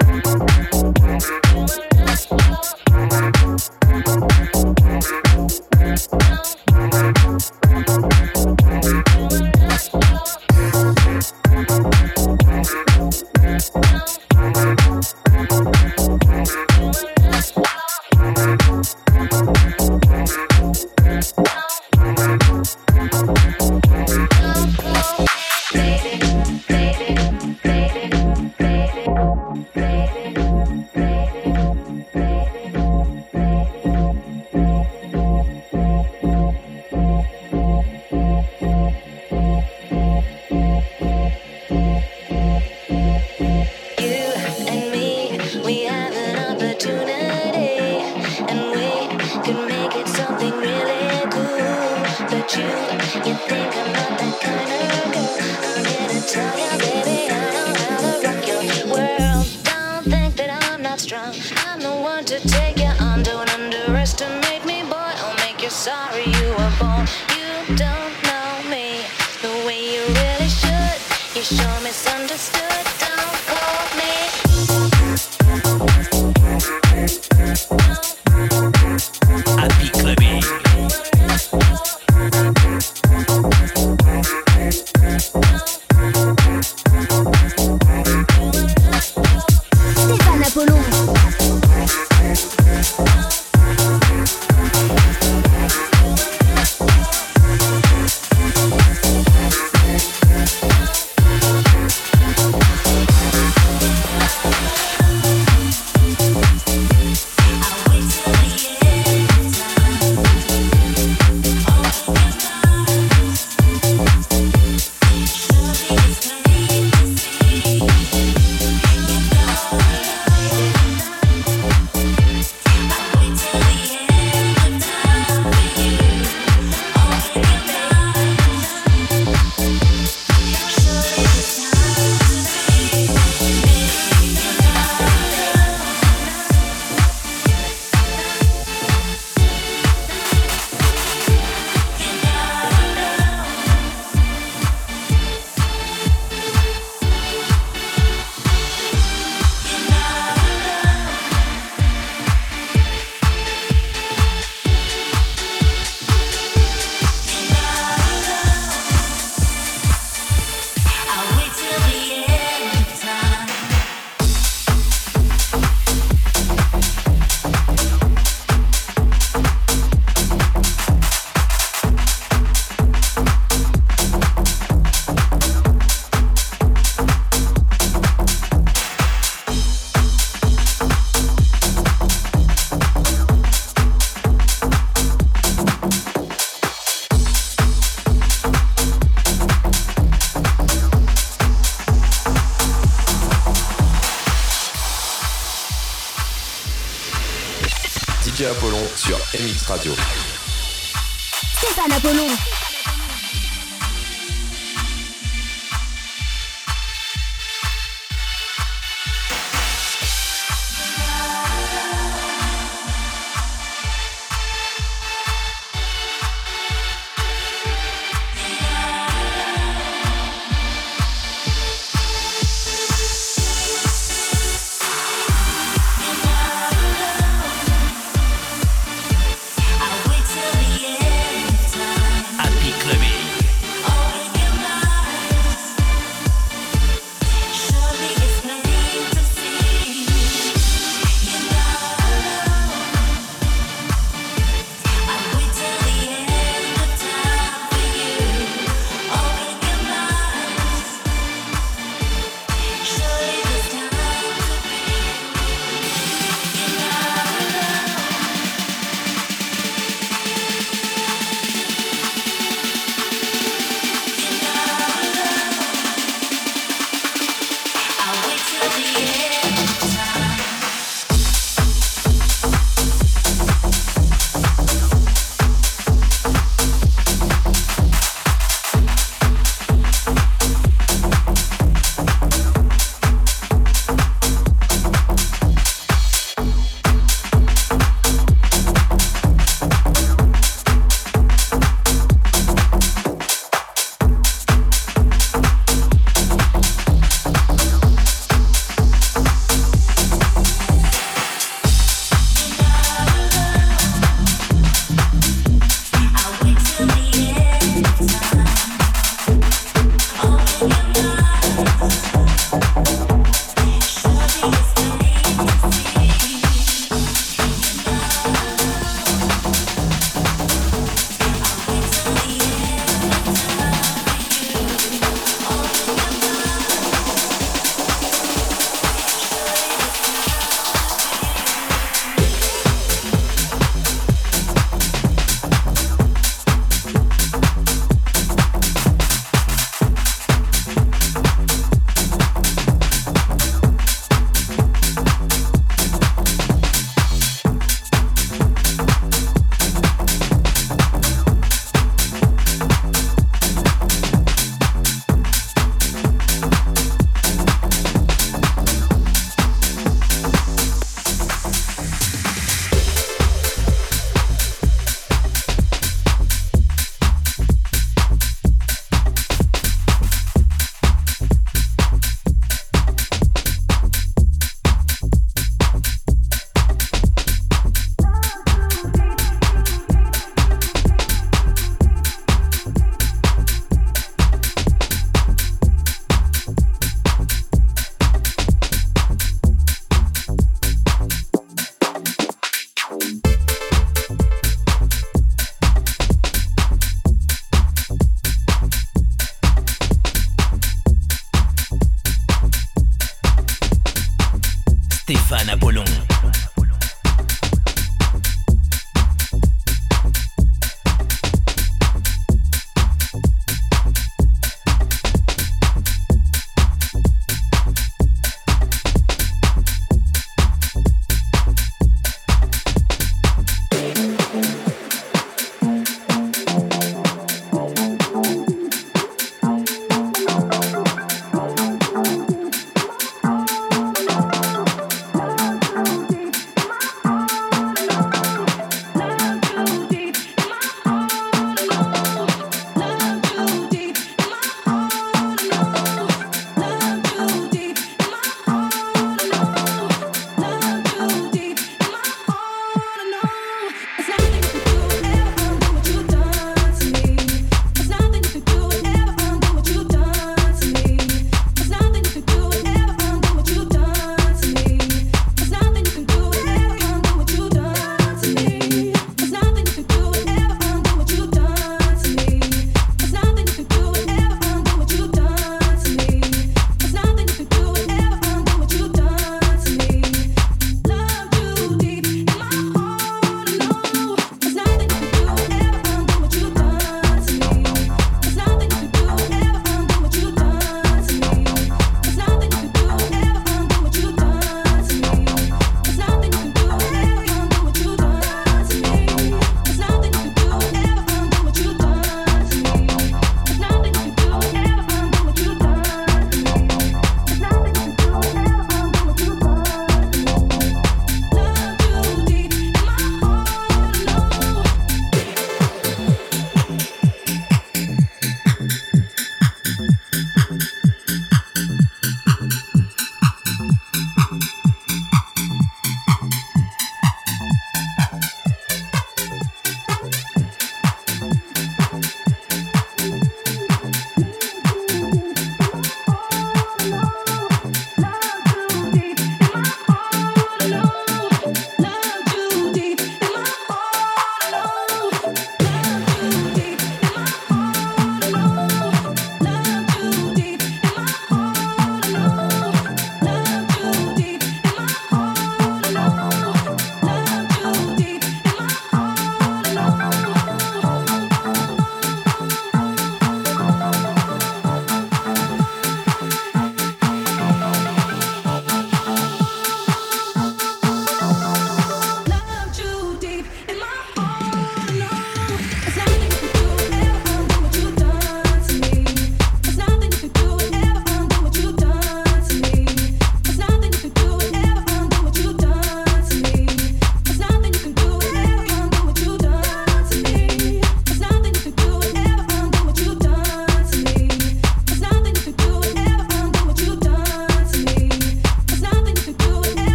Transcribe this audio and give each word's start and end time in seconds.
Stéphane 0.00 0.22
Apollon. 0.60 1.01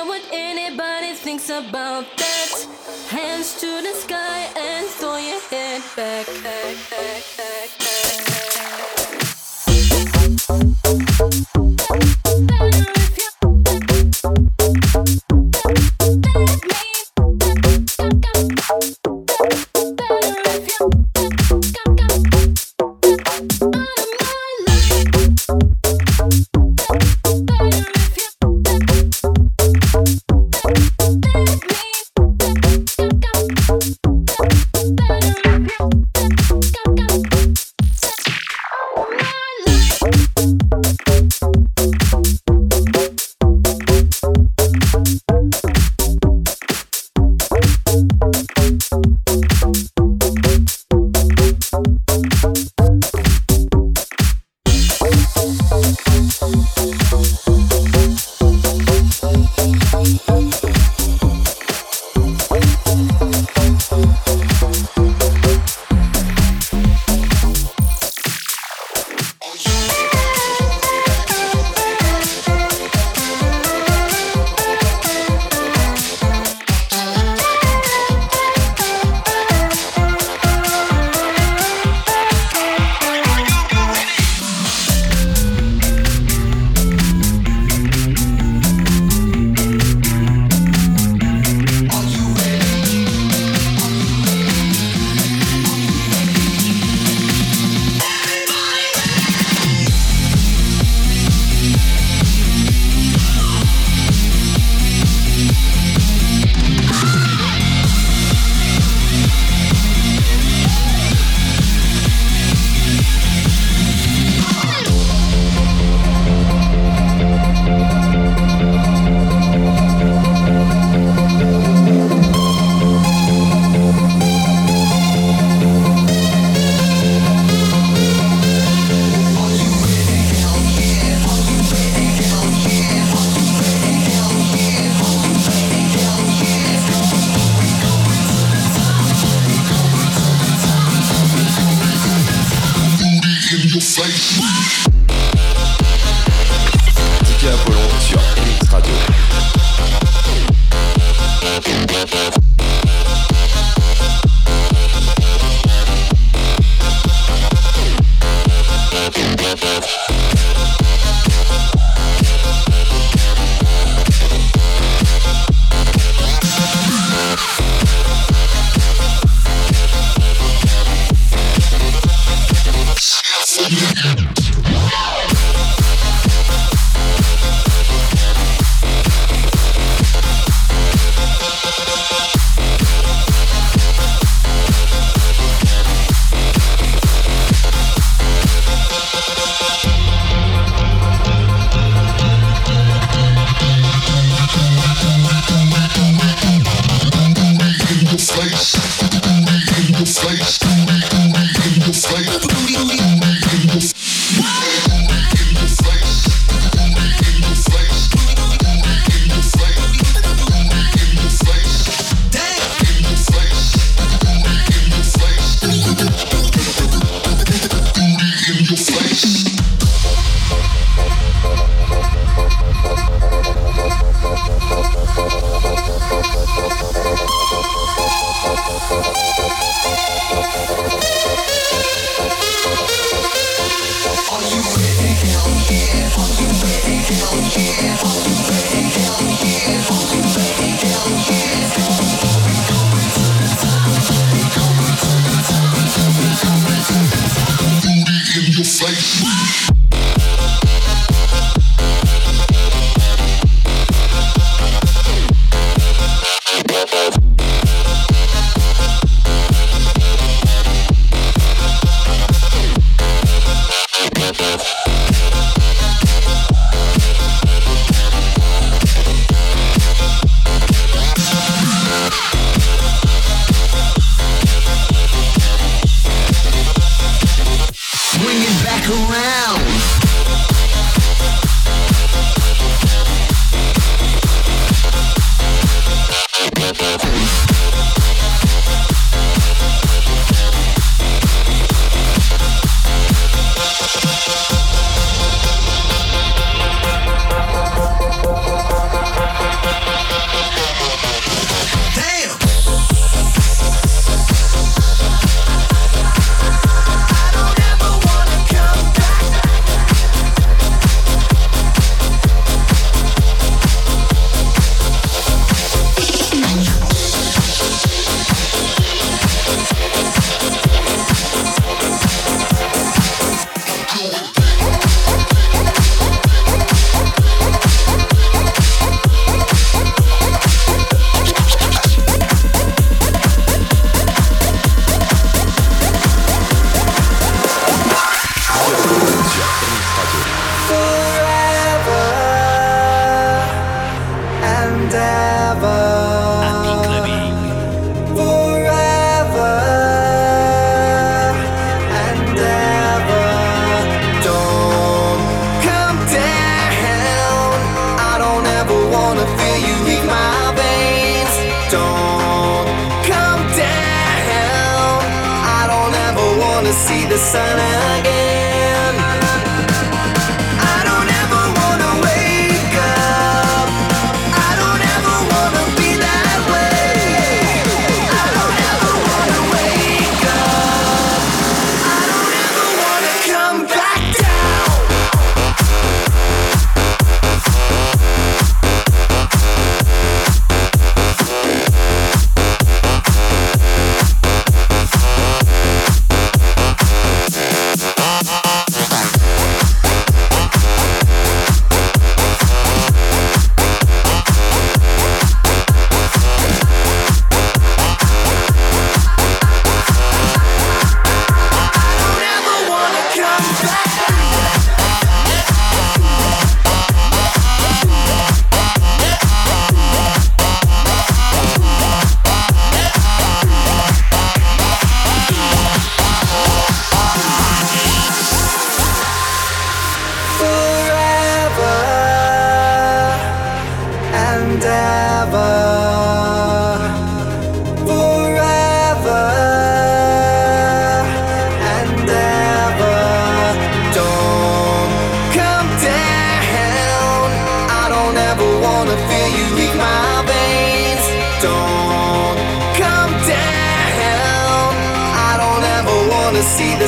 Care 0.00 0.08
what 0.08 0.22
anybody 0.32 1.14
thinks 1.14 1.48
about 1.48 2.04
that. 2.16 2.66
Hands 3.08 3.60
to 3.60 3.82
the 3.82 3.92
sky 3.94 4.48
and 4.56 4.86
throw 4.86 5.16
your 5.16 5.40
head 5.50 5.82
back. 5.96 6.89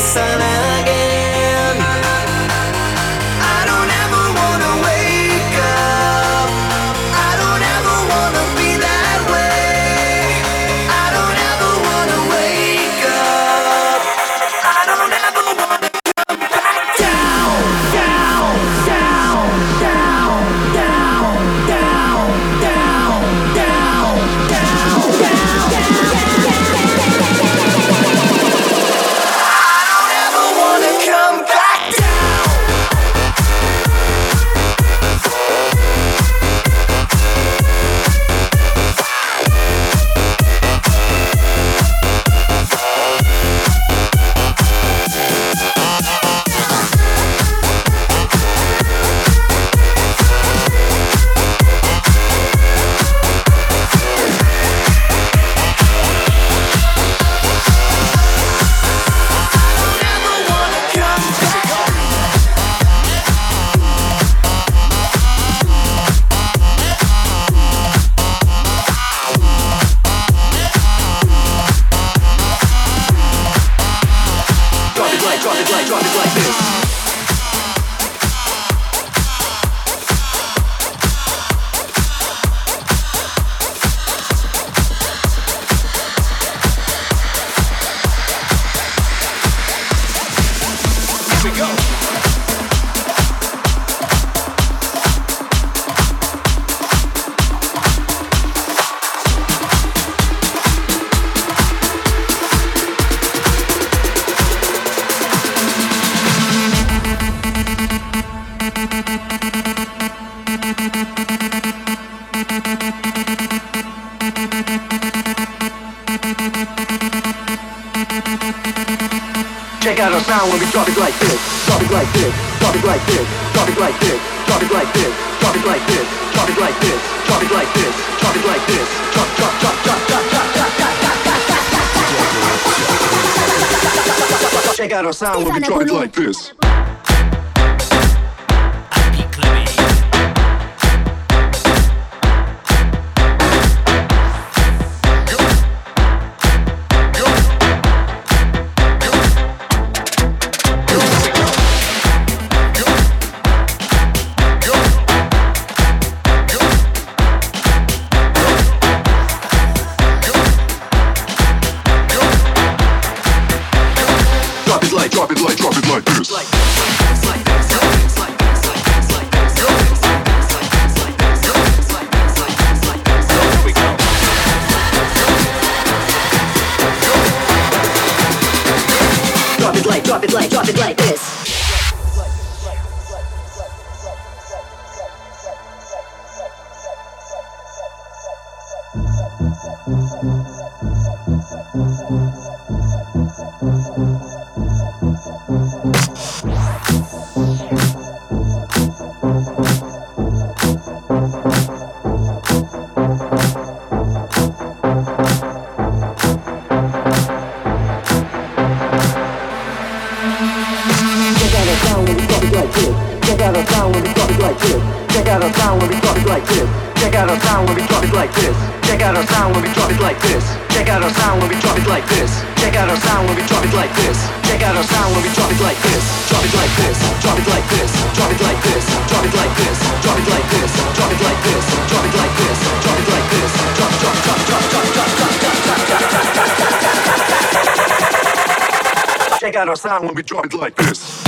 sun 0.03 0.43
and 0.43 1.02
down 120.43 120.51
when 120.51 120.61
we 120.61 120.66
drop 120.70 120.88
it 120.88 120.99
like 120.99 121.14
this. 121.20 121.38
Drop 121.66 121.82
it 121.82 121.90
like 121.90 122.12
this. 122.12 122.34
Drop 122.59 122.74
it 122.74 122.84
like 122.84 123.07
this. 123.07 123.26
Drop 123.55 123.68
it 123.68 123.78
like 123.78 123.99
this. 124.01 124.18
Drop 124.47 124.62
it 124.62 124.72
like 124.72 124.93
this. 124.95 125.14
Drop 125.40 125.55
it 125.55 125.64
like 125.66 125.86
this. 125.86 126.07
Drop 126.34 126.49
it 126.51 126.59
like 126.59 126.78
this. 126.82 127.01
Drop 127.26 127.43
it 127.43 127.53
like 127.53 127.72
this. 127.74 127.95
Drop 128.20 128.36
it 128.36 128.47
like 128.51 128.66
this. 128.66 128.88
Drop 129.14 129.28
drop 129.38 129.55
drop 129.61 129.76
drop 129.84 130.01
drop 130.09 130.24
drop 130.32 130.47
drop 130.55 130.70
drop 130.74 130.74
drop 130.74 130.93
drop 130.93 131.28
drop. 134.34 134.76
Check 134.76 134.93
out 134.93 135.05
our 135.05 135.12
sound 135.12 135.45
when 135.45 135.55
we 135.55 135.61
drop 135.61 135.82
it 135.82 135.90
like 135.93 136.12
this. 136.12 136.62
Our 213.62 213.70
sound 213.70 213.95
when 213.95 214.03
we 214.03 214.12
drop 214.14 214.30
it 214.30 214.40
like 214.40 214.59
this. 214.59 214.82
Check 215.12 215.28
out 215.28 215.43
our 215.43 215.53
sound 215.55 215.80
when 215.80 215.90
we 215.90 216.01
drop 216.01 216.16
it 216.16 216.26
like 216.26 216.47
this. 216.47 216.68
Check 216.99 217.14
out 217.14 217.28
our 217.28 217.38
sound 217.40 217.68
when 217.68 217.76
we 217.76 217.86
drop 217.86 218.05
it 218.05 218.12
like 218.12 218.32
this. 218.34 218.57
Check 218.82 219.03
out 219.03 219.16
our 219.16 219.26
sound 219.26 219.55
when 219.55 219.62
we 219.62 219.70
drop 219.70 219.90
it 219.90 220.01
like 220.01 220.20
this. 220.20 220.45
Check 220.72 220.88
out 220.88 221.03
our 221.03 221.11
sound 221.11 221.40
when 221.40 221.49
we 221.49 221.57
drop 221.61 221.76
it 221.78 221.86
like 221.86 222.07
this. 222.09 222.30
Check 222.59 222.74
out 222.74 222.88
our 222.88 222.97
sound 222.97 223.28
when 223.28 223.36
we 223.36 223.45
drop 223.47 223.64
it 223.64 223.74
like 223.74 223.95
this. 223.95 224.18
Check 224.43 224.62
out 224.62 224.76
our 224.76 224.82
sound 224.82 225.14
when 225.14 225.22
we 225.22 225.30
drop 225.30 225.51
it 225.53 225.61
like 225.62 225.78
this. 225.82 226.05
Drop 226.28 226.43
it 226.43 226.55
like 226.55 226.74
this. 226.82 226.99
Drop 227.22 227.38
it 227.38 227.47
like 227.47 227.68
this. 227.70 227.93
Drop 228.16 228.30
it 228.32 228.43
like 228.43 228.62
this. 228.66 228.82
Drop 229.07 229.22
it 229.22 229.34
like 229.38 229.55
this. 229.55 229.78
Drop 230.03 230.16
it 230.16 230.26
like 230.26 230.43
this. 230.43 230.82
Drop 230.99 231.12
it 231.12 231.22
like 231.22 231.43
this. 231.47 231.62
Drop 231.93 232.03
it 232.03 232.14
like 232.18 232.34
this. 232.43 232.59
Drop 232.82 232.99
it 232.99 233.09
like 233.12 233.28
this. 233.32 233.53
Drop 233.78 233.93
drop 234.03 234.18
drop 234.26 234.40
drop 234.49 234.64
drop 234.72 234.86
drop 234.93 235.11
drop 235.16 235.32
drop 235.43 235.59
drop 235.62 235.82
drop. 235.86 236.18
Check 239.40 239.55
out 239.57 239.68
our 239.68 239.76
sound 239.76 240.07
when 240.07 240.14
we 240.14 240.22
drop 240.22 240.47
it 240.47 240.55
like 240.55 240.76
this. 240.76 241.22